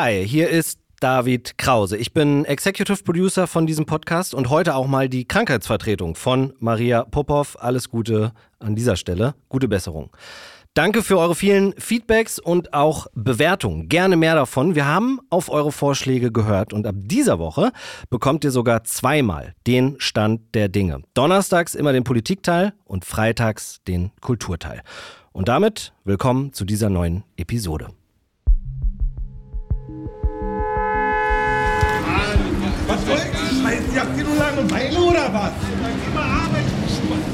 [0.00, 1.96] Hi, hier ist David Krause.
[1.96, 7.02] Ich bin Executive Producer von diesem Podcast und heute auch mal die Krankheitsvertretung von Maria
[7.02, 7.56] Popov.
[7.58, 8.30] Alles Gute
[8.60, 9.34] an dieser Stelle.
[9.48, 10.16] Gute Besserung.
[10.72, 13.88] Danke für eure vielen Feedbacks und auch Bewertungen.
[13.88, 14.76] Gerne mehr davon.
[14.76, 17.72] Wir haben auf eure Vorschläge gehört und ab dieser Woche
[18.08, 21.02] bekommt ihr sogar zweimal den Stand der Dinge.
[21.14, 24.82] Donnerstags immer den Politikteil und freitags den Kulturteil.
[25.32, 27.88] Und damit willkommen zu dieser neuen Episode.
[32.86, 33.62] Was wollt ihr?
[33.62, 35.52] Scheiße, ihr habt hier nur Langeweile oder was?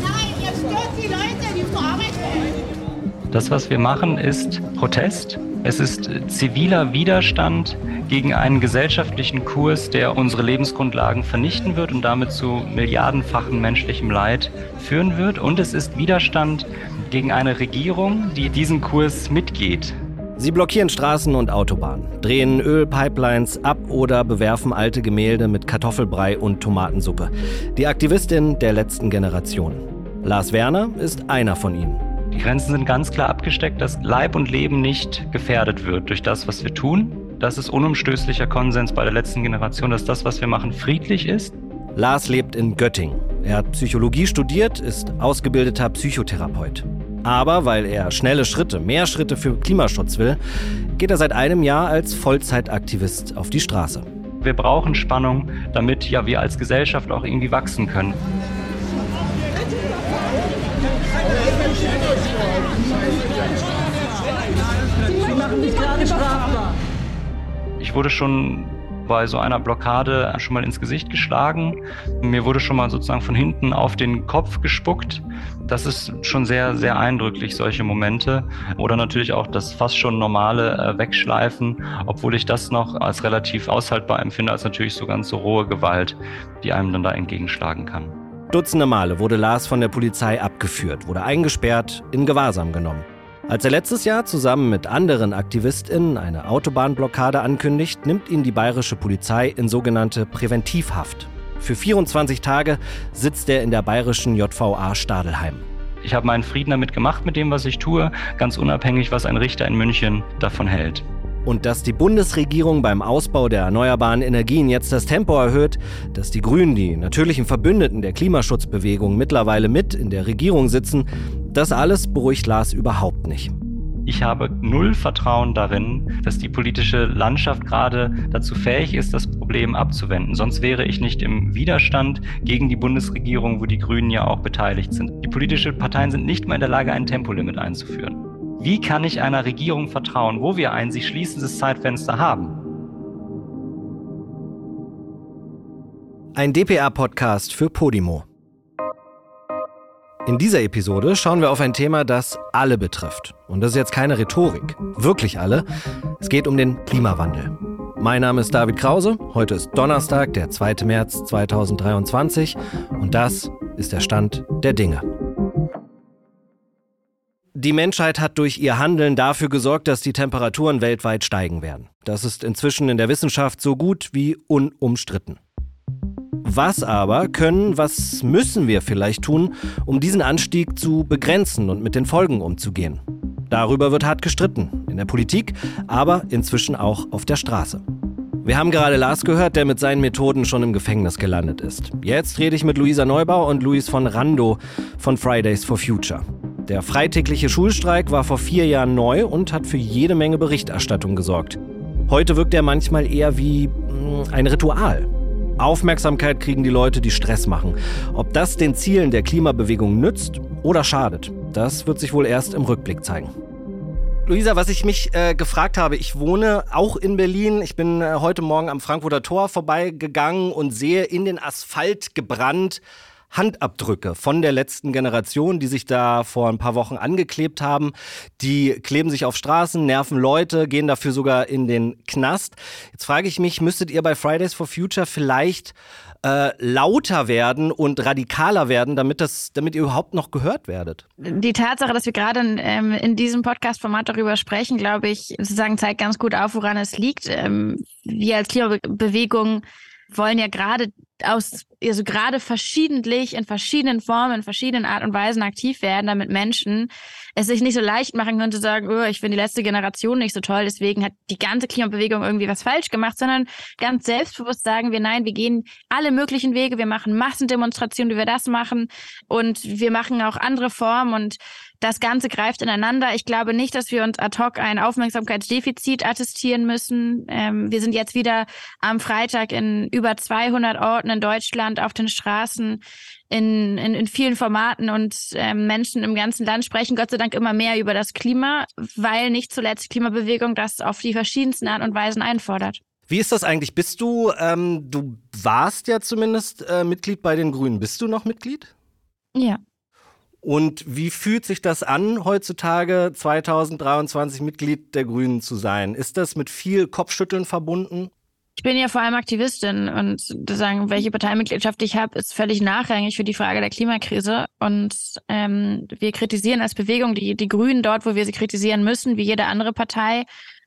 [0.01, 2.53] Nein, ihr stört die Leute, die zur Arbeit wollen.
[3.33, 5.41] Das, was wir machen, ist Protest.
[5.65, 7.77] Es ist ziviler Widerstand
[8.09, 14.53] gegen einen gesellschaftlichen Kurs, der unsere Lebensgrundlagen vernichten wird und damit zu milliardenfachen menschlichem Leid
[14.79, 15.41] führen wird.
[15.41, 16.67] Und es ist Widerstand
[17.11, 19.93] gegen eine Regierung, die diesen Kurs mitgeht.
[20.37, 26.61] Sie blockieren Straßen und Autobahnen, drehen Ölpipelines ab oder bewerfen alte Gemälde mit Kartoffelbrei und
[26.61, 27.31] Tomatensuppe.
[27.79, 29.75] Die Aktivistin der letzten Generation.
[30.25, 32.01] Lars Werner ist einer von ihnen.
[32.33, 36.49] Die Grenzen sind ganz klar abgesteckt, dass Leib und Leben nicht gefährdet wird durch das,
[36.49, 37.13] was wir tun.
[37.39, 41.55] Das ist unumstößlicher Konsens bei der letzten Generation, dass das, was wir machen, friedlich ist.
[41.95, 43.21] Lars lebt in Göttingen.
[43.45, 46.85] Er hat Psychologie studiert, ist ausgebildeter Psychotherapeut.
[47.25, 50.37] Aber weil er schnelle Schritte, mehr Schritte für Klimaschutz will,
[50.99, 54.03] geht er seit einem Jahr als Vollzeitaktivist auf die Straße.
[54.43, 58.13] Wir brauchen Spannung, damit ja wir als Gesellschaft auch irgendwie wachsen können.
[67.81, 68.67] Ich wurde schon
[69.07, 71.83] bei so einer Blockade schon mal ins Gesicht geschlagen.
[72.23, 75.23] Mir wurde schon mal sozusagen von hinten auf den Kopf gespuckt.
[75.67, 78.45] Das ist schon sehr, sehr eindrücklich, solche Momente.
[78.77, 83.69] Oder natürlich auch das fast schon normale äh, Wegschleifen, obwohl ich das noch als relativ
[83.69, 86.17] aushaltbar empfinde, als natürlich so ganz so rohe Gewalt,
[86.63, 88.11] die einem dann da entgegenschlagen kann.
[88.51, 93.05] Dutzende Male wurde Lars von der Polizei abgeführt, wurde eingesperrt, in Gewahrsam genommen.
[93.47, 98.97] Als er letztes Jahr zusammen mit anderen AktivistInnen eine Autobahnblockade ankündigt, nimmt ihn die bayerische
[98.97, 101.29] Polizei in sogenannte Präventivhaft.
[101.59, 102.79] Für 24 Tage
[103.13, 105.57] sitzt er in der bayerischen JVA Stadelheim.
[106.03, 109.37] Ich habe meinen Frieden damit gemacht, mit dem, was ich tue, ganz unabhängig, was ein
[109.37, 111.05] Richter in München davon hält.
[111.45, 115.79] Und dass die Bundesregierung beim Ausbau der erneuerbaren Energien jetzt das Tempo erhöht,
[116.15, 121.05] dass die Grünen, die natürlichen Verbündeten der Klimaschutzbewegung, mittlerweile mit in der Regierung sitzen,
[121.57, 123.51] das alles beruhigt Lars überhaupt nicht.
[124.07, 129.75] Ich habe null Vertrauen darin, dass die politische Landschaft gerade dazu fähig ist, das Problem
[129.75, 130.35] abzuwenden.
[130.35, 134.93] Sonst wäre ich nicht im Widerstand gegen die Bundesregierung, wo die Grünen ja auch beteiligt
[134.93, 135.11] sind.
[135.25, 138.17] Die politischen Parteien sind nicht mal in der Lage, ein Tempolimit einzuführen.
[138.61, 142.61] Wie kann ich einer Regierung vertrauen, wo wir ein sich schließendes Zeitfenster haben?
[146.35, 148.25] Ein DPA-Podcast für Podimo.
[150.27, 153.35] In dieser Episode schauen wir auf ein Thema, das alle betrifft.
[153.47, 154.75] Und das ist jetzt keine Rhetorik.
[154.97, 155.67] Wirklich alle.
[156.19, 157.51] Es geht um den Klimawandel.
[157.99, 159.19] Mein Name ist David Krause.
[159.35, 160.77] Heute ist Donnerstag, der 2.
[160.87, 162.57] März 2023.
[162.89, 165.03] Und das ist der Stand der Dinge.
[167.53, 171.91] Die Menschheit hat durch ihr Handeln dafür gesorgt, dass die Temperaturen weltweit steigen werden.
[172.05, 175.39] Das ist inzwischen in der Wissenschaft so gut wie unumstritten.
[176.43, 179.55] Was aber können, was müssen wir vielleicht tun,
[179.87, 183.01] um diesen Anstieg zu begrenzen und mit den Folgen umzugehen?
[183.51, 185.53] Darüber wird hart gestritten, in der Politik,
[185.87, 187.83] aber inzwischen auch auf der Straße.
[188.45, 191.93] Wir haben gerade Lars gehört, der mit seinen Methoden schon im Gefängnis gelandet ist.
[192.03, 194.59] Jetzt rede ich mit Luisa Neubau und Luis von Rando
[194.99, 196.21] von Fridays for Future.
[196.69, 201.59] Der freitägliche Schulstreik war vor vier Jahren neu und hat für jede Menge Berichterstattung gesorgt.
[202.11, 205.07] Heute wirkt er manchmal eher wie mh, ein Ritual.
[205.59, 207.77] Aufmerksamkeit kriegen die Leute, die Stress machen.
[208.13, 212.63] Ob das den Zielen der Klimabewegung nützt oder schadet, das wird sich wohl erst im
[212.63, 213.31] Rückblick zeigen.
[214.27, 217.61] Luisa, was ich mich äh, gefragt habe, ich wohne auch in Berlin.
[217.61, 222.81] Ich bin äh, heute Morgen am Frankfurter Tor vorbeigegangen und sehe in den Asphalt gebrannt
[223.35, 227.93] Handabdrücke von der letzten Generation, die sich da vor ein paar Wochen angeklebt haben.
[228.41, 232.55] Die kleben sich auf Straßen, nerven Leute, gehen dafür sogar in den Knast.
[232.93, 235.75] Jetzt frage ich mich, müsstet ihr bei Fridays for Future vielleicht
[236.25, 241.07] äh, lauter werden und radikaler werden, damit, das, damit ihr überhaupt noch gehört werdet?
[241.19, 246.01] Die Tatsache, dass wir gerade ähm, in diesem Podcast-Format darüber sprechen, glaube ich, sozusagen zeigt
[246.01, 247.27] ganz gut auf, woran es liegt.
[247.29, 249.63] Ähm, wir als Klimabewegung
[250.17, 250.93] wollen ja gerade
[251.27, 256.31] aus, also gerade verschiedentlich in verschiedenen Formen, in verschiedenen Art und Weisen aktiv werden, damit
[256.31, 256.91] Menschen
[257.35, 260.19] es sich nicht so leicht machen können zu sagen, oh, ich finde die letzte Generation
[260.19, 263.47] nicht so toll, deswegen hat die ganze Klimabewegung irgendwie was falsch gemacht, sondern
[263.79, 268.27] ganz selbstbewusst sagen wir, nein, wir gehen alle möglichen Wege, wir machen Massendemonstrationen, wie wir
[268.27, 268.89] das machen
[269.27, 271.37] und wir machen auch andere Formen und
[271.85, 273.15] das Ganze greift ineinander.
[273.15, 277.27] Ich glaube nicht, dass wir uns ad hoc ein Aufmerksamkeitsdefizit attestieren müssen.
[277.29, 278.47] Ähm, wir sind jetzt wieder
[278.81, 282.83] am Freitag in über 200 Orten in Deutschland auf den Straßen
[283.31, 287.35] in, in, in vielen Formaten und ähm, Menschen im ganzen Land sprechen Gott sei Dank
[287.35, 288.67] immer mehr über das Klima,
[288.97, 292.81] weil nicht zuletzt die Klimabewegung das auf die verschiedensten Art und Weisen einfordert.
[293.07, 293.75] Wie ist das eigentlich?
[293.75, 297.81] Bist du, ähm, du warst ja zumindest äh, Mitglied bei den Grünen.
[297.81, 298.75] Bist du noch Mitglied?
[299.37, 299.59] Ja.
[300.41, 305.95] Und wie fühlt sich das an, heutzutage 2023 Mitglied der Grünen zu sein?
[305.95, 308.11] Ist das mit viel Kopfschütteln verbunden?
[308.57, 310.21] Ich bin ja vor allem Aktivistin und
[310.51, 314.47] sagen, welche Parteimitgliedschaft ich habe, ist völlig nachrangig für die Frage der Klimakrise.
[314.61, 314.95] Und
[315.29, 319.25] ähm, wir kritisieren als Bewegung die, die Grünen dort, wo wir sie kritisieren müssen, wie
[319.25, 320.25] jede andere Partei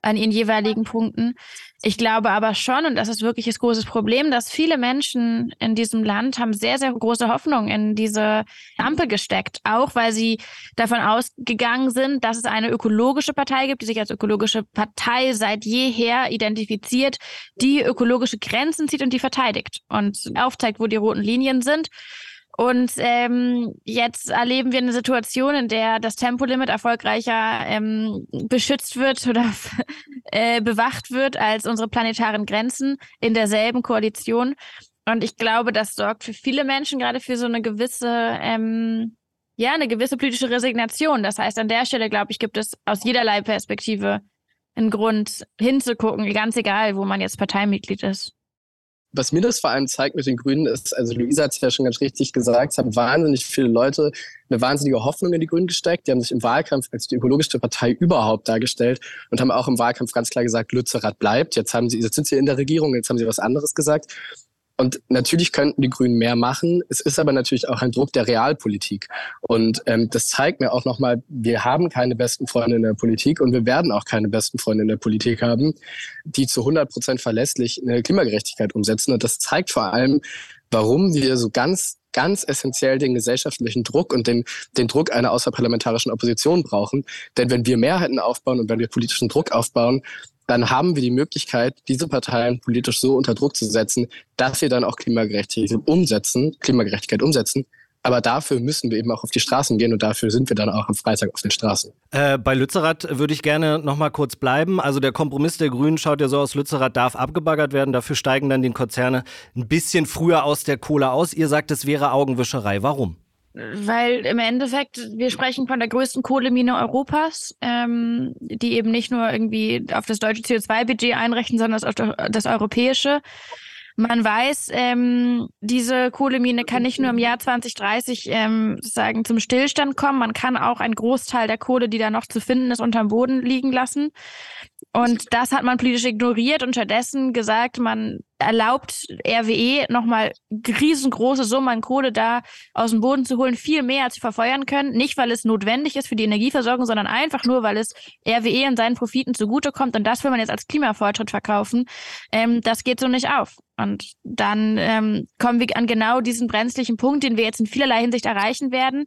[0.07, 1.35] an ihren jeweiligen Punkten.
[1.83, 5.75] Ich glaube aber schon, und das ist wirklich das große Problem, dass viele Menschen in
[5.75, 8.45] diesem Land haben sehr, sehr große Hoffnung in diese
[8.77, 10.39] Ampel gesteckt, auch weil sie
[10.75, 15.65] davon ausgegangen sind, dass es eine ökologische Partei gibt, die sich als ökologische Partei seit
[15.65, 17.17] jeher identifiziert,
[17.55, 21.89] die ökologische Grenzen zieht und die verteidigt und aufzeigt, wo die roten Linien sind.
[22.59, 29.27] Und ähm, jetzt erleben wir eine Situation, in der das Tempolimit erfolgreicher ähm, beschützt wird
[29.27, 29.45] oder
[30.31, 34.55] äh, bewacht wird als unsere planetaren Grenzen in derselben Koalition.
[35.05, 39.15] Und ich glaube, das sorgt für viele Menschen gerade für so eine gewisse, ähm,
[39.55, 41.21] ja, eine gewisse politische Resignation.
[41.21, 44.21] Das heißt, an der Stelle, glaube ich, gibt es aus jederlei Perspektive
[44.73, 48.36] einen Grund hinzugucken, ganz egal, wo man jetzt Parteimitglied ist
[49.13, 51.71] was mir das vor allem zeigt mit den Grünen ist, also Luisa hat es ja
[51.71, 54.11] schon ganz richtig gesagt, es haben wahnsinnig viele Leute
[54.49, 56.07] eine wahnsinnige Hoffnung in die Grünen gesteckt.
[56.07, 58.99] Die haben sich im Wahlkampf als die ökologischste Partei überhaupt dargestellt
[59.29, 61.55] und haben auch im Wahlkampf ganz klar gesagt, Lützerath bleibt.
[61.55, 64.13] Jetzt haben sie, jetzt sind sie in der Regierung, jetzt haben sie was anderes gesagt.
[64.77, 66.81] Und natürlich könnten die Grünen mehr machen.
[66.87, 69.07] Es ist aber natürlich auch ein Druck der Realpolitik.
[69.41, 73.41] Und ähm, das zeigt mir auch nochmal, wir haben keine besten Freunde in der Politik
[73.41, 75.73] und wir werden auch keine besten Freunde in der Politik haben,
[76.25, 79.13] die zu 100 Prozent verlässlich eine Klimagerechtigkeit umsetzen.
[79.13, 80.21] Und das zeigt vor allem,
[80.69, 84.43] warum wir so ganz ganz essentiell den gesellschaftlichen Druck und den,
[84.75, 87.05] den Druck einer außerparlamentarischen Opposition brauchen.
[87.37, 90.01] Denn wenn wir Mehrheiten aufbauen und wenn wir politischen Druck aufbauen,
[90.47, 94.07] dann haben wir die Möglichkeit, diese Parteien politisch so unter Druck zu setzen,
[94.37, 97.65] dass wir dann auch Klimagerechtigkeit umsetzen, Klimagerechtigkeit umsetzen.
[98.03, 100.69] Aber dafür müssen wir eben auch auf die Straßen gehen und dafür sind wir dann
[100.69, 101.91] auch am Freitag auf den Straßen.
[102.11, 104.79] Äh, bei Lützerath würde ich gerne noch mal kurz bleiben.
[104.79, 107.91] Also der Kompromiss der Grünen schaut ja so aus, Lützerath darf abgebaggert werden.
[107.91, 109.25] Dafür steigen dann die Konzerne
[109.57, 111.33] ein bisschen früher aus der Kohle aus.
[111.33, 112.81] Ihr sagt, es wäre Augenwischerei.
[112.81, 113.17] Warum?
[113.73, 119.31] Weil im Endeffekt, wir sprechen von der größten Kohlemine Europas, ähm, die eben nicht nur
[119.31, 121.95] irgendwie auf das deutsche CO2-Budget einrechnen, sondern auf
[122.29, 123.21] das europäische.
[123.99, 129.97] Man weiß, ähm, diese Kohlemine kann nicht nur im Jahr 2030 ähm, sagen zum Stillstand
[129.97, 133.07] kommen, man kann auch einen Großteil der Kohle, die da noch zu finden ist, unterm
[133.07, 134.11] Boden liegen lassen.
[134.93, 141.69] Und das hat man politisch ignoriert und stattdessen gesagt, man erlaubt RWE nochmal riesengroße Summen
[141.69, 142.41] an Kohle da
[142.73, 144.91] aus dem Boden zu holen, viel mehr als sie verfeuern können.
[144.91, 147.93] Nicht, weil es notwendig ist für die Energieversorgung, sondern einfach nur, weil es
[148.27, 149.95] RWE und seinen Profiten zugutekommt.
[149.95, 151.85] Und das will man jetzt als Klimafortschritt verkaufen.
[152.31, 153.55] Ähm, das geht so nicht auf.
[153.77, 158.01] Und dann ähm, kommen wir an genau diesen brenzlichen Punkt, den wir jetzt in vielerlei
[158.01, 159.05] Hinsicht erreichen werden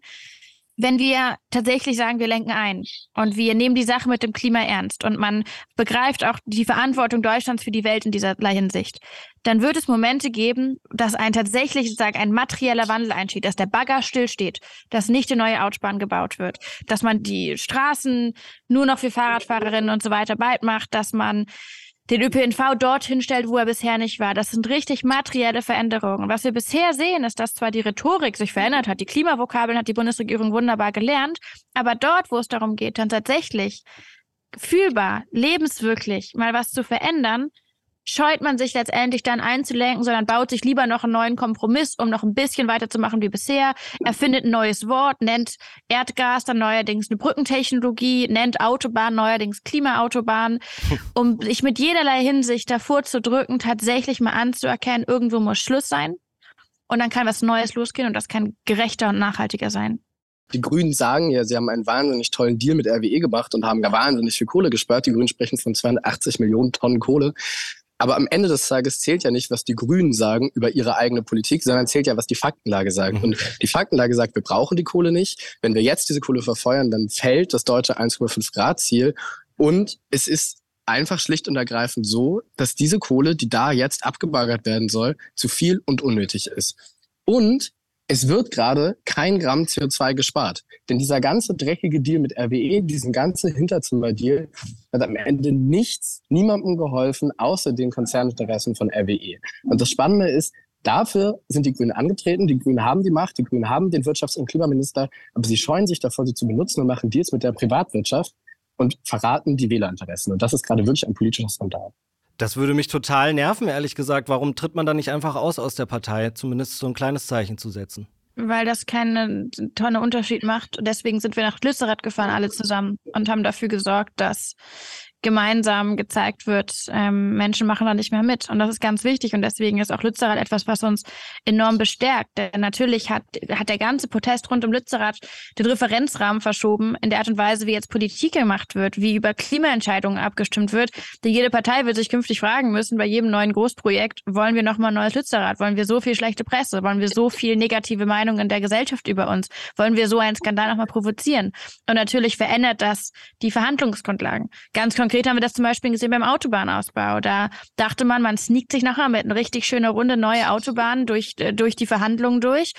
[0.82, 2.84] wenn wir tatsächlich sagen, wir lenken ein
[3.14, 5.44] und wir nehmen die Sache mit dem Klima ernst und man
[5.76, 8.98] begreift auch die Verantwortung Deutschlands für die Welt in dieser Hinsicht,
[9.42, 13.66] dann wird es Momente geben, dass ein tatsächlich sozusagen ein materieller Wandel einsteht, dass der
[13.66, 14.60] Bagger stillsteht,
[14.90, 18.34] dass nicht eine neue Autobahn gebaut wird, dass man die Straßen
[18.68, 21.46] nur noch für Fahrradfahrerinnen und so weiter bald macht, dass man
[22.08, 24.34] den ÖPNV dorthin stellt, wo er bisher nicht war.
[24.34, 26.28] Das sind richtig materielle Veränderungen.
[26.28, 29.88] Was wir bisher sehen, ist, dass zwar die Rhetorik sich verändert hat, die Klimavokabeln hat
[29.88, 31.38] die Bundesregierung wunderbar gelernt,
[31.74, 33.84] aber dort, wo es darum geht, dann tatsächlich
[34.56, 37.50] fühlbar, lebenswirklich mal was zu verändern,
[38.04, 42.10] scheut man sich letztendlich dann einzulenken, sondern baut sich lieber noch einen neuen Kompromiss, um
[42.10, 45.56] noch ein bisschen weiterzumachen wie bisher, erfindet ein neues Wort, nennt
[45.88, 50.58] Erdgas dann neuerdings eine Brückentechnologie, nennt Autobahn neuerdings Klimaautobahn,
[51.14, 56.14] um sich mit jederlei Hinsicht davor zu drücken, tatsächlich mal anzuerkennen, irgendwo muss Schluss sein.
[56.88, 60.00] Und dann kann was Neues losgehen und das kann gerechter und nachhaltiger sein.
[60.52, 63.82] Die Grünen sagen ja, sie haben einen wahnsinnig tollen Deal mit RWE gemacht und haben
[63.82, 65.06] da wahnsinnig viel Kohle gespart.
[65.06, 67.34] Die Grünen sprechen von 280 Millionen Tonnen Kohle.
[68.00, 71.22] Aber am Ende des Tages zählt ja nicht, was die Grünen sagen über ihre eigene
[71.22, 73.18] Politik, sondern zählt ja, was die Faktenlage sagt.
[73.18, 73.24] Mhm.
[73.24, 75.58] Und die Faktenlage sagt, wir brauchen die Kohle nicht.
[75.60, 79.14] Wenn wir jetzt diese Kohle verfeuern, dann fällt das deutsche 1,5 Grad Ziel.
[79.58, 84.64] Und es ist einfach schlicht und ergreifend so, dass diese Kohle, die da jetzt abgebaggert
[84.64, 86.76] werden soll, zu viel und unnötig ist.
[87.26, 87.72] Und
[88.10, 90.64] es wird gerade kein Gramm CO2 gespart.
[90.88, 94.48] Denn dieser ganze dreckige Deal mit RWE, diesen ganzen Hinterzimmerdeal,
[94.92, 99.38] hat am Ende nichts, niemandem geholfen, außer den Konzerninteressen von RWE.
[99.62, 100.52] Und das Spannende ist,
[100.82, 102.48] dafür sind die Grünen angetreten.
[102.48, 105.86] Die Grünen haben die Macht, die Grünen haben den Wirtschafts- und Klimaminister, aber sie scheuen
[105.86, 108.34] sich davor, sie zu benutzen und machen Deals mit der Privatwirtschaft
[108.76, 110.32] und verraten die Wählerinteressen.
[110.32, 111.92] Und das ist gerade wirklich ein politischer Skandal.
[112.40, 114.30] Das würde mich total nerven, ehrlich gesagt.
[114.30, 117.58] Warum tritt man da nicht einfach aus aus der Partei, zumindest so ein kleines Zeichen
[117.58, 118.06] zu setzen?
[118.34, 120.78] Weil das keinen tollen Unterschied macht.
[120.80, 124.54] Deswegen sind wir nach Lützerath gefahren, alle zusammen, und haben dafür gesorgt, dass
[125.22, 128.48] gemeinsam gezeigt wird, ähm, Menschen machen da nicht mehr mit.
[128.48, 129.34] Und das ist ganz wichtig.
[129.34, 131.02] Und deswegen ist auch Lützerath etwas, was uns
[131.44, 132.30] enorm bestärkt.
[132.36, 135.18] Denn natürlich hat, hat der ganze Protest rund um Lützerath
[135.58, 139.34] den Referenzrahmen verschoben in der Art und Weise, wie jetzt Politik gemacht wird, wie über
[139.34, 140.90] Klimaentscheidungen abgestimmt wird.
[141.22, 144.90] Denn jede Partei wird sich künftig fragen müssen, bei jedem neuen Großprojekt, wollen wir nochmal
[144.90, 145.60] ein neues Lützerath?
[145.60, 146.82] Wollen wir so viel schlechte Presse?
[146.82, 149.48] Wollen wir so viel negative Meinungen in der Gesellschaft über uns?
[149.76, 151.52] Wollen wir so einen Skandal nochmal provozieren?
[151.88, 153.12] Und natürlich verändert das
[153.42, 154.48] die Verhandlungsgrundlagen.
[154.72, 157.18] Ganz konkret Konkret haben wir das zum Beispiel gesehen beim Autobahnausbau.
[157.18, 161.32] Da dachte man, man sneakt sich nachher mit einer richtig schönen Runde neue Autobahnen durch,
[161.38, 162.74] äh, durch die Verhandlungen durch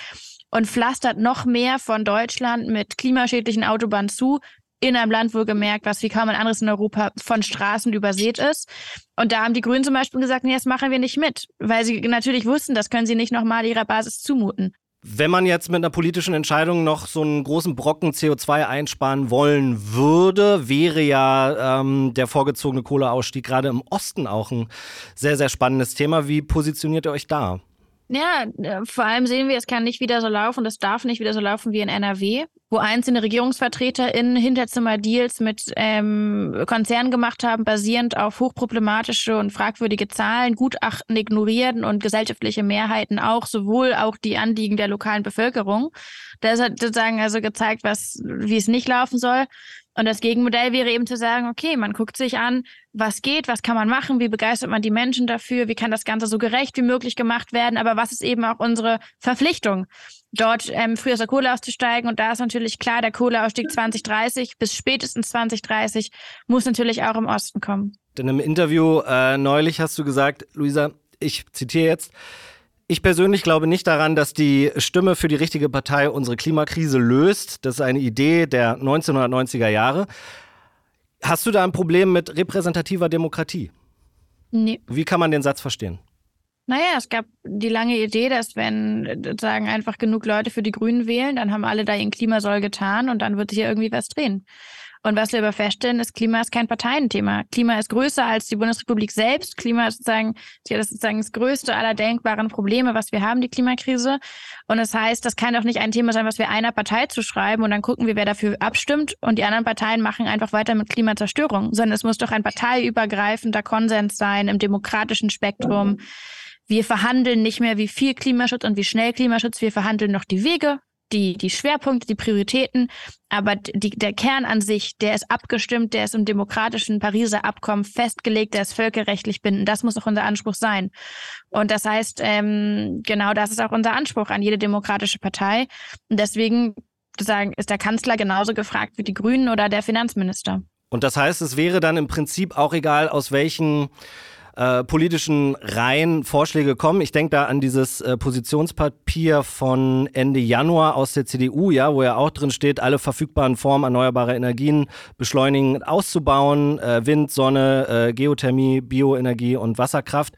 [0.50, 4.40] und pflastert noch mehr von Deutschland mit klimaschädlichen Autobahnen zu,
[4.80, 8.66] in einem Land wohlgemerkt, was wie kaum ein anderes in Europa von Straßen übersät ist.
[9.14, 11.84] Und da haben die Grünen zum Beispiel gesagt, nee, das machen wir nicht mit, weil
[11.84, 14.72] sie natürlich wussten, das können sie nicht nochmal ihrer Basis zumuten.
[15.04, 19.92] Wenn man jetzt mit einer politischen Entscheidung noch so einen großen Brocken CO2 einsparen wollen
[19.94, 24.68] würde, wäre ja ähm, der vorgezogene Kohleausstieg gerade im Osten auch ein
[25.16, 26.28] sehr, sehr spannendes Thema.
[26.28, 27.58] Wie positioniert ihr euch da?
[28.14, 31.18] Ja, äh, vor allem sehen wir, es kann nicht wieder so laufen, das darf nicht
[31.18, 37.64] wieder so laufen wie in NRW, wo einzelne RegierungsvertreterInnen Hinterzimmer-Deals mit ähm, Konzernen gemacht haben,
[37.64, 44.36] basierend auf hochproblematische und fragwürdige Zahlen, Gutachten ignorieren und gesellschaftliche Mehrheiten auch, sowohl auch die
[44.36, 45.88] Anliegen der lokalen Bevölkerung.
[46.40, 49.46] Das hat sozusagen also gezeigt, was, wie es nicht laufen soll.
[49.94, 53.62] Und das Gegenmodell wäre eben zu sagen, okay, man guckt sich an, was geht, was
[53.62, 56.76] kann man machen, wie begeistert man die Menschen dafür, wie kann das Ganze so gerecht
[56.78, 59.86] wie möglich gemacht werden, aber was ist eben auch unsere Verpflichtung,
[60.32, 62.08] dort ähm, früher aus der Kohle auszusteigen.
[62.08, 66.10] Und da ist natürlich klar, der Kohleausstieg 2030 bis spätestens 2030
[66.46, 67.98] muss natürlich auch im Osten kommen.
[68.18, 72.12] In einem Interview äh, neulich hast du gesagt, Luisa, ich zitiere jetzt,
[72.88, 77.64] ich persönlich glaube nicht daran, dass die Stimme für die richtige Partei unsere Klimakrise löst.
[77.64, 80.06] Das ist eine Idee der 1990er Jahre.
[81.22, 83.70] Hast du da ein Problem mit repräsentativer Demokratie?
[84.50, 84.80] Nee.
[84.86, 85.98] Wie kann man den Satz verstehen?
[86.66, 91.06] Naja, es gab die lange Idee, dass wenn sagen einfach genug Leute für die Grünen
[91.06, 94.08] wählen, dann haben alle da ihren Klimasoll getan und dann wird sich ja irgendwie was
[94.08, 94.46] drehen.
[95.04, 97.42] Und was wir aber feststellen, ist, Klima ist kein Parteienthema.
[97.50, 99.56] Klima ist größer als die Bundesrepublik selbst.
[99.56, 100.34] Klima ist sozusagen,
[100.68, 104.20] das ist sozusagen das größte aller denkbaren Probleme, was wir haben, die Klimakrise.
[104.68, 107.64] Und das heißt, das kann doch nicht ein Thema sein, was wir einer Partei zuschreiben
[107.64, 110.88] und dann gucken wir, wer dafür abstimmt und die anderen Parteien machen einfach weiter mit
[110.88, 115.98] Klimazerstörung, sondern es muss doch ein parteiübergreifender Konsens sein im demokratischen Spektrum.
[116.68, 119.60] Wir verhandeln nicht mehr, wie viel Klimaschutz und wie schnell Klimaschutz.
[119.60, 120.78] Wir verhandeln noch die Wege
[121.12, 122.88] die, die Schwerpunkte, die Prioritäten,
[123.28, 127.84] aber die, der Kern an sich, der ist abgestimmt, der ist im demokratischen Pariser Abkommen
[127.84, 129.68] festgelegt, der ist völkerrechtlich bindend.
[129.68, 130.90] Das muss auch unser Anspruch sein.
[131.50, 135.66] Und das heißt, ähm, genau das ist auch unser Anspruch an jede demokratische Partei.
[136.08, 136.74] Und deswegen
[137.20, 140.62] sagen, ist der Kanzler genauso gefragt wie die Grünen oder der Finanzminister.
[140.90, 143.88] Und das heißt, es wäre dann im Prinzip auch egal, aus welchen
[144.56, 147.00] äh, politischen Reihen Vorschläge kommen.
[147.00, 152.02] Ich denke da an dieses äh, Positionspapier von Ende Januar aus der CDU, ja, wo
[152.02, 158.12] ja auch drin steht, alle verfügbaren Formen erneuerbarer Energien beschleunigen, auszubauen, äh, Wind, Sonne, äh,
[158.12, 160.34] Geothermie, Bioenergie und Wasserkraft.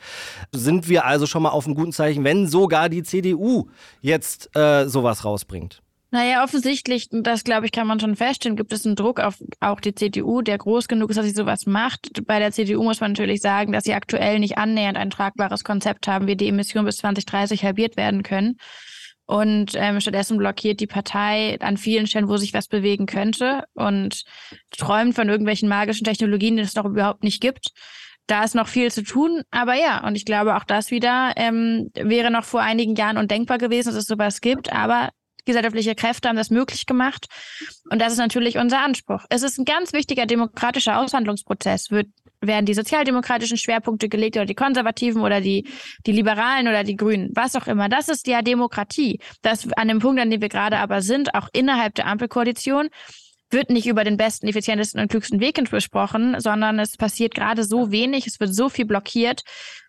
[0.53, 3.69] Sind wir also schon mal auf einem guten Zeichen, wenn sogar die CDU
[4.01, 5.83] jetzt äh, sowas rausbringt?
[6.15, 9.81] Naja, offensichtlich, das glaube ich, kann man schon feststellen, gibt es einen Druck auf auch
[9.81, 12.25] die CDU, der groß genug ist, dass sie sowas macht.
[12.25, 16.07] Bei der CDU muss man natürlich sagen, dass sie aktuell nicht annähernd ein tragbares Konzept
[16.07, 18.59] haben, wie die Emissionen bis 2030 halbiert werden können.
[19.27, 24.23] Und ähm, stattdessen blockiert die Partei an vielen Stellen, wo sich was bewegen könnte und
[24.71, 27.73] träumt von irgendwelchen magischen Technologien, die es noch überhaupt nicht gibt.
[28.29, 31.91] Da ist noch viel zu tun, aber ja, und ich glaube, auch das wieder ähm,
[31.95, 34.73] wäre noch vor einigen Jahren undenkbar gewesen, dass es sowas gibt.
[34.73, 35.11] Aber
[35.45, 37.27] gesellschaftliche Kräfte haben das möglich gemacht.
[37.91, 39.25] Und das ist natürlich unser Anspruch.
[39.31, 41.91] Es ist ein ganz wichtiger demokratischer Aushandlungsprozess.
[41.91, 42.09] Wird
[42.47, 45.67] werden die sozialdemokratischen Schwerpunkte gelegt oder die konservativen oder die,
[46.07, 47.89] die Liberalen oder die Grünen, was auch immer.
[47.89, 49.19] Das ist ja Demokratie.
[49.43, 52.91] Das an dem Punkt, an dem wir gerade aber sind, auch innerhalb der Ampelkoalition,
[53.51, 57.91] wird nicht über den besten, effizientesten und klügsten Weg besprochen, sondern es passiert gerade so
[57.91, 59.43] wenig, es wird so viel blockiert,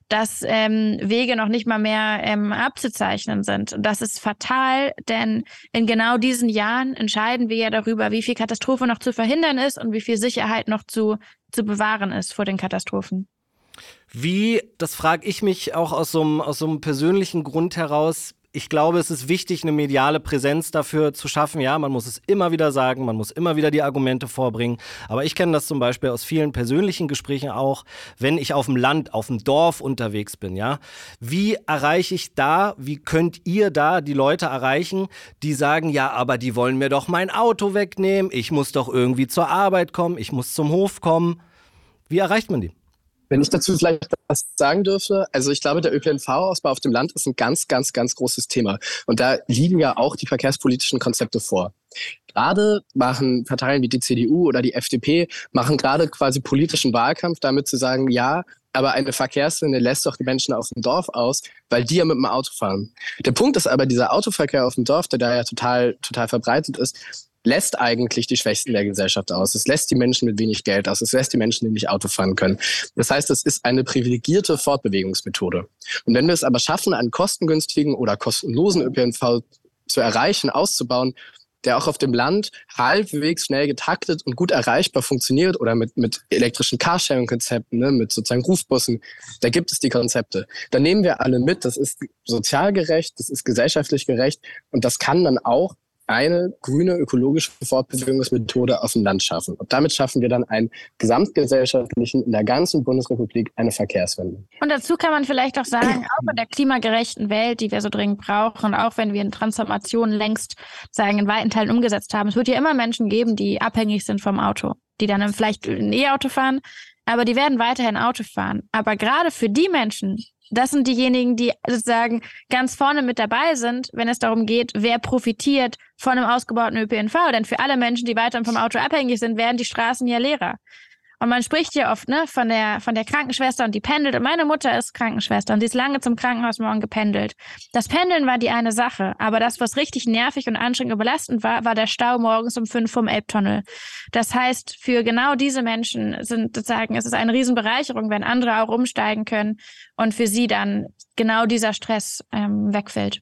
[0.07, 3.73] dass ähm, Wege noch nicht mal mehr ähm, abzuzeichnen sind.
[3.73, 8.35] Und das ist fatal, denn in genau diesen Jahren entscheiden wir ja darüber, wie viel
[8.35, 11.17] Katastrophe noch zu verhindern ist und wie viel Sicherheit noch zu,
[11.51, 13.27] zu bewahren ist vor den Katastrophen.
[14.11, 18.35] Wie, das frage ich mich auch aus so, einem, aus so einem persönlichen Grund heraus,
[18.55, 21.59] ich glaube, es ist wichtig, eine mediale Präsenz dafür zu schaffen.
[21.59, 24.77] Ja, man muss es immer wieder sagen, man muss immer wieder die Argumente vorbringen.
[25.09, 27.83] Aber ich kenne das zum Beispiel aus vielen persönlichen Gesprächen auch,
[28.17, 30.55] wenn ich auf dem Land, auf dem Dorf unterwegs bin.
[30.55, 30.79] Ja,
[31.19, 35.07] wie erreiche ich da, wie könnt ihr da die Leute erreichen,
[35.43, 39.27] die sagen, ja, aber die wollen mir doch mein Auto wegnehmen, ich muss doch irgendwie
[39.27, 41.41] zur Arbeit kommen, ich muss zum Hof kommen.
[42.07, 42.71] Wie erreicht man die?
[43.29, 47.11] Wenn ich dazu vielleicht was sagen dürfte, also ich glaube, der ÖPNV-Ausbau auf dem Land
[47.13, 48.77] ist ein ganz, ganz, ganz großes Thema.
[49.05, 51.73] Und da liegen ja auch die verkehrspolitischen Konzepte vor.
[52.27, 57.67] Gerade machen Parteien wie die CDU oder die FDP, machen gerade quasi politischen Wahlkampf damit
[57.67, 61.85] zu sagen, ja, aber eine Verkehrswende lässt doch die Menschen auf dem Dorf aus, weil
[61.85, 62.91] die ja mit dem Auto fahren.
[63.25, 66.77] Der Punkt ist aber, dieser Autoverkehr auf dem Dorf, der da ja total, total verbreitet
[66.77, 66.97] ist,
[67.45, 69.55] lässt eigentlich die Schwächsten der Gesellschaft aus.
[69.55, 71.01] Es lässt die Menschen mit wenig Geld aus.
[71.01, 72.59] Es lässt die Menschen, die nicht Auto fahren können.
[72.95, 75.67] Das heißt, es ist eine privilegierte Fortbewegungsmethode.
[76.05, 79.41] Und wenn wir es aber schaffen, einen kostengünstigen oder kostenlosen ÖPNV
[79.87, 81.13] zu erreichen, auszubauen,
[81.65, 86.21] der auch auf dem Land halbwegs schnell getaktet und gut erreichbar funktioniert oder mit, mit
[86.29, 89.01] elektrischen Carsharing-Konzepten, ne, mit sozusagen Rufbussen,
[89.41, 90.47] da gibt es die Konzepte.
[90.71, 94.99] Da nehmen wir alle mit, das ist sozial gerecht, das ist gesellschaftlich gerecht und das
[94.99, 95.75] kann dann auch
[96.07, 99.55] eine grüne ökologische Fortbewegungsmethode auf dem Land schaffen.
[99.55, 104.43] Und damit schaffen wir dann einen gesamtgesellschaftlichen, in der ganzen Bundesrepublik eine Verkehrswende.
[104.61, 107.89] Und dazu kann man vielleicht auch sagen, auch in der klimagerechten Welt, die wir so
[107.89, 110.55] dringend brauchen, auch wenn wir in Transformationen längst
[110.91, 114.21] sagen, in weiten Teilen umgesetzt haben, es wird ja immer Menschen geben, die abhängig sind
[114.21, 116.61] vom Auto, die dann vielleicht ein E-Auto fahren,
[117.05, 118.63] aber die werden weiterhin Auto fahren.
[118.71, 120.17] Aber gerade für die Menschen,
[120.51, 124.99] das sind diejenigen, die sozusagen ganz vorne mit dabei sind, wenn es darum geht, wer
[124.99, 127.15] profitiert von einem ausgebauten ÖPNV.
[127.31, 130.55] Denn für alle Menschen, die weiterhin vom Auto abhängig sind, werden die Straßen ja leerer.
[131.19, 134.15] Und man spricht hier oft ne, von, der, von der Krankenschwester und die pendelt.
[134.15, 137.33] Und meine Mutter ist Krankenschwester und sie ist lange zum Krankenhaus morgen gependelt.
[137.71, 141.43] Das Pendeln war die eine Sache, aber das, was richtig nervig und anstrengend und belastend
[141.43, 143.63] war, war der Stau morgens um fünf vom Elbtunnel.
[144.11, 148.69] Das heißt, für genau diese Menschen sind sozusagen, es ist eine Riesenbereicherung, wenn andere auch
[148.69, 149.57] umsteigen können
[149.95, 153.21] und für sie dann genau dieser Stress ähm, wegfällt.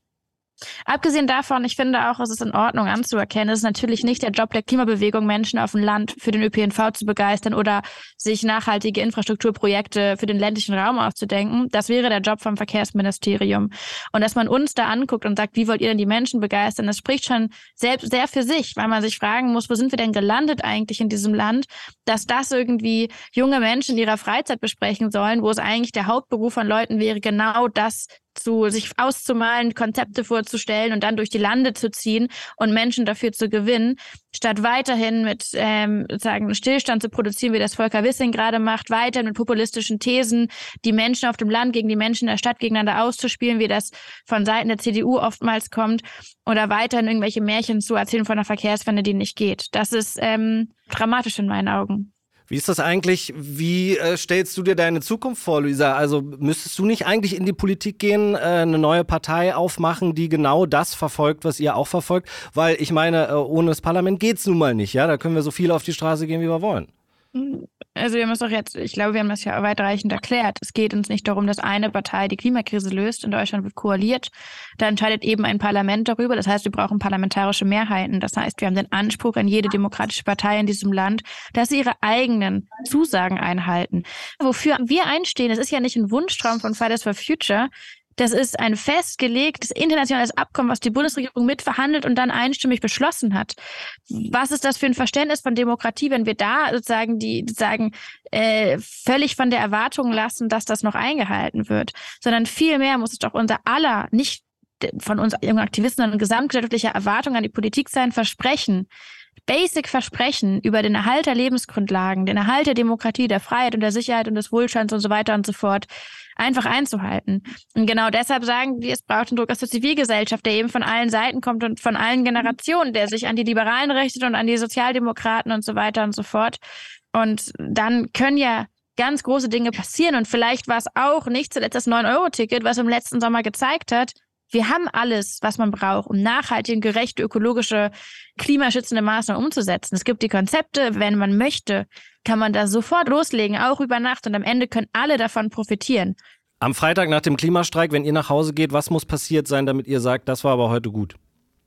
[0.86, 4.32] Abgesehen davon, ich finde auch, es ist in Ordnung anzuerkennen, es ist natürlich nicht der
[4.32, 7.82] Job der Klimabewegung, Menschen auf dem Land für den ÖPNV zu begeistern oder
[8.18, 11.68] sich nachhaltige Infrastrukturprojekte für den ländlichen Raum auszudenken.
[11.72, 13.70] Das wäre der Job vom Verkehrsministerium.
[14.12, 16.88] Und dass man uns da anguckt und sagt, wie wollt ihr denn die Menschen begeistern,
[16.88, 19.98] das spricht schon selbst sehr für sich, weil man sich fragen muss, wo sind wir
[19.98, 21.66] denn gelandet eigentlich in diesem Land,
[22.06, 26.54] dass das irgendwie junge Menschen in ihrer Freizeit besprechen sollen, wo es eigentlich der Hauptberuf
[26.54, 31.74] von Leuten wäre, genau das zu sich auszumalen, Konzepte vorzustellen und dann durch die Lande
[31.74, 33.96] zu ziehen und Menschen dafür zu gewinnen,
[34.36, 39.24] statt weiterhin mit ähm, sozusagen Stillstand zu produzieren, wie das Volker Wissing gerade macht, weiter
[39.24, 40.48] mit populistischen Thesen
[40.86, 43.92] die Menschen auf dem Land gegen die Menschen in der Stadt gegeneinander auszuspielen, wie das
[44.26, 46.02] von Seiten der CDU oftmals kommt,
[46.46, 49.68] oder weiterhin irgendwelche Märchen zu erzählen von einer Verkehrswende, die nicht geht.
[49.72, 52.13] Das ist ähm, dramatisch in meinen Augen.
[52.48, 53.34] Wie ist das eigentlich?
[53.36, 55.96] Wie äh, stellst du dir deine Zukunft vor, Luisa?
[55.96, 60.30] Also müsstest du nicht eigentlich in die Politik gehen, äh, eine neue Partei aufmachen, die
[60.30, 62.30] genau das verfolgt, was ihr auch verfolgt?
[62.54, 65.08] Weil ich meine, äh, ohne das Parlament geht es nun mal nicht, ja?
[65.08, 66.88] Da können wir so viel auf die Straße gehen, wie wir wollen.
[67.96, 70.58] Also wir haben es doch jetzt, ich glaube, wir haben das ja weitreichend erklärt.
[70.62, 73.24] Es geht uns nicht darum, dass eine Partei die Klimakrise löst.
[73.24, 74.30] In Deutschland wird koaliert.
[74.80, 76.36] Da entscheidet eben ein Parlament darüber.
[76.36, 78.20] Das heißt, wir brauchen parlamentarische Mehrheiten.
[78.20, 81.22] Das heißt, wir haben den Anspruch an jede demokratische Partei in diesem Land,
[81.54, 84.04] dass sie ihre eigenen Zusagen einhalten.
[84.40, 87.70] Wofür wir einstehen, das ist ja nicht ein Wunschtraum von Fridays for Future,
[88.16, 93.56] das ist ein festgelegtes internationales Abkommen, was die Bundesregierung mitverhandelt und dann einstimmig beschlossen hat.
[94.10, 97.92] Was ist das für ein Verständnis von Demokratie, wenn wir da sozusagen die sozusagen
[98.32, 103.20] äh, völlig von der Erwartung lassen, dass das noch eingehalten wird, sondern vielmehr muss es
[103.20, 104.44] doch unser aller, nicht
[104.98, 108.88] von uns jungen Aktivisten, sondern gesamtgesellschaftlicher Erwartung an die Politik sein, Versprechen,
[109.46, 114.28] Basic-Versprechen über den Erhalt der Lebensgrundlagen, den Erhalt der Demokratie, der Freiheit und der Sicherheit
[114.28, 115.86] und des Wohlstands und so weiter und so fort
[116.36, 117.44] einfach einzuhalten.
[117.76, 120.84] Und genau deshalb sagen wir, es braucht einen Druck aus der Zivilgesellschaft, der eben von
[120.84, 124.48] allen Seiten kommt und von allen Generationen, der sich an die Liberalen richtet und an
[124.48, 126.58] die Sozialdemokraten und so weiter und so fort.
[127.14, 128.66] Und dann können ja
[128.98, 130.16] ganz große Dinge passieren.
[130.16, 134.14] Und vielleicht war es auch nicht zuletzt das 9-Euro-Ticket, was im letzten Sommer gezeigt hat,
[134.54, 137.92] wir haben alles, was man braucht, um nachhaltige, gerechte, ökologische,
[138.38, 139.96] klimaschützende Maßnahmen umzusetzen.
[139.96, 141.88] Es gibt die Konzepte, wenn man möchte,
[142.24, 146.16] kann man da sofort loslegen, auch über Nacht und am Ende können alle davon profitieren.
[146.60, 149.88] Am Freitag nach dem Klimastreik, wenn ihr nach Hause geht, was muss passiert sein, damit
[149.88, 151.16] ihr sagt, das war aber heute gut?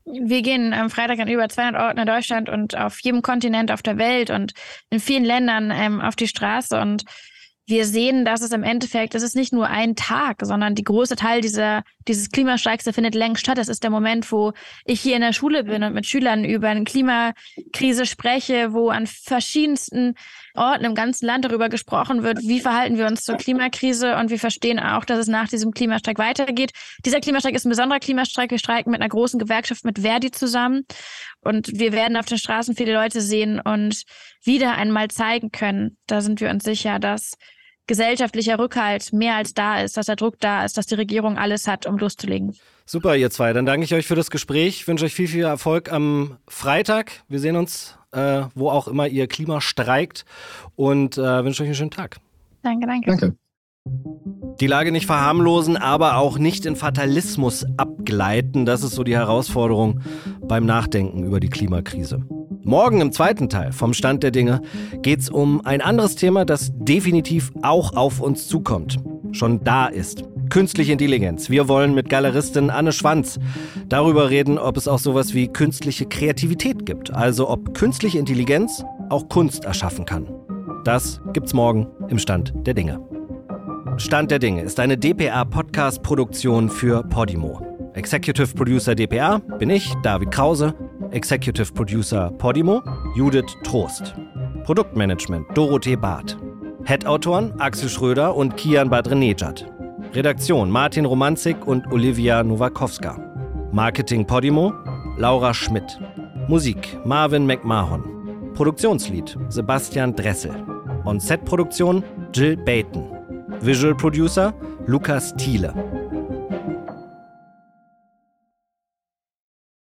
[0.06, 3.82] Wir gehen am Freitag an über 200 Orten in Deutschland und auf jedem Kontinent auf
[3.82, 4.52] der Welt und
[4.88, 7.04] in vielen Ländern ähm, auf die Straße und
[7.66, 11.16] wir sehen, dass es im Endeffekt, es ist nicht nur ein Tag, sondern die große
[11.16, 13.58] Teil dieser, dieses Klimastreiks, der findet längst statt.
[13.58, 14.52] Das ist der Moment, wo
[14.84, 19.08] ich hier in der Schule bin und mit Schülern über eine Klimakrise spreche, wo an
[19.08, 20.14] verschiedensten
[20.54, 24.38] Orten im ganzen Land darüber gesprochen wird, wie verhalten wir uns zur Klimakrise und wir
[24.38, 26.70] verstehen auch, dass es nach diesem Klimastreik weitergeht.
[27.04, 28.52] Dieser Klimastreik ist ein besonderer Klimastreik.
[28.52, 30.86] Wir streiken mit einer großen Gewerkschaft, mit Verdi zusammen
[31.40, 34.04] und wir werden auf den Straßen viele Leute sehen und
[34.44, 37.36] wieder einmal zeigen können, da sind wir uns sicher, dass
[37.86, 41.66] gesellschaftlicher Rückhalt mehr als da ist, dass der Druck da ist, dass die Regierung alles
[41.66, 42.54] hat, um loszulegen.
[42.84, 43.52] Super, ihr zwei.
[43.52, 44.80] Dann danke ich euch für das Gespräch.
[44.80, 47.22] Ich wünsche euch viel, viel Erfolg am Freitag.
[47.28, 50.24] Wir sehen uns, äh, wo auch immer ihr Klima streikt
[50.76, 52.18] und äh, wünsche euch einen schönen Tag.
[52.62, 53.10] Danke, danke.
[53.10, 53.36] Danke.
[54.60, 58.66] Die Lage nicht verharmlosen, aber auch nicht in Fatalismus abgleiten.
[58.66, 60.00] Das ist so die Herausforderung
[60.42, 62.26] beim Nachdenken über die Klimakrise.
[62.66, 64.60] Morgen im zweiten Teil vom Stand der Dinge
[65.00, 68.96] geht es um ein anderes Thema, das definitiv auch auf uns zukommt.
[69.30, 70.24] Schon da ist.
[70.50, 71.48] Künstliche Intelligenz.
[71.48, 73.38] Wir wollen mit Galeristin Anne Schwanz
[73.88, 77.14] darüber reden, ob es auch sowas wie künstliche Kreativität gibt.
[77.14, 80.26] Also ob künstliche Intelligenz auch Kunst erschaffen kann.
[80.82, 82.98] Das gibt's morgen im Stand der Dinge.
[83.96, 87.60] Stand der Dinge ist eine DPA-Podcast-Produktion für Podimo.
[87.94, 90.74] Executive Producer DPA bin ich, David Krause.
[91.12, 92.82] Executive Producer Podimo,
[93.14, 94.14] Judith Trost.
[94.64, 96.36] Produktmanagement Dorothee Barth.
[96.84, 99.66] Head-Autoren Axel Schröder und Kian Badrenejad.
[100.14, 103.18] Redaktion Martin Romanzik und Olivia Nowakowska.
[103.72, 104.72] Marketing Podimo
[105.18, 105.98] Laura Schmidt.
[106.48, 108.52] Musik Marvin McMahon.
[108.54, 110.54] Produktionslied Sebastian Dressel.
[111.04, 113.10] On-Set-Produktion Jill Baton.
[113.60, 114.52] Visual Producer
[114.86, 115.95] Lukas Thiele.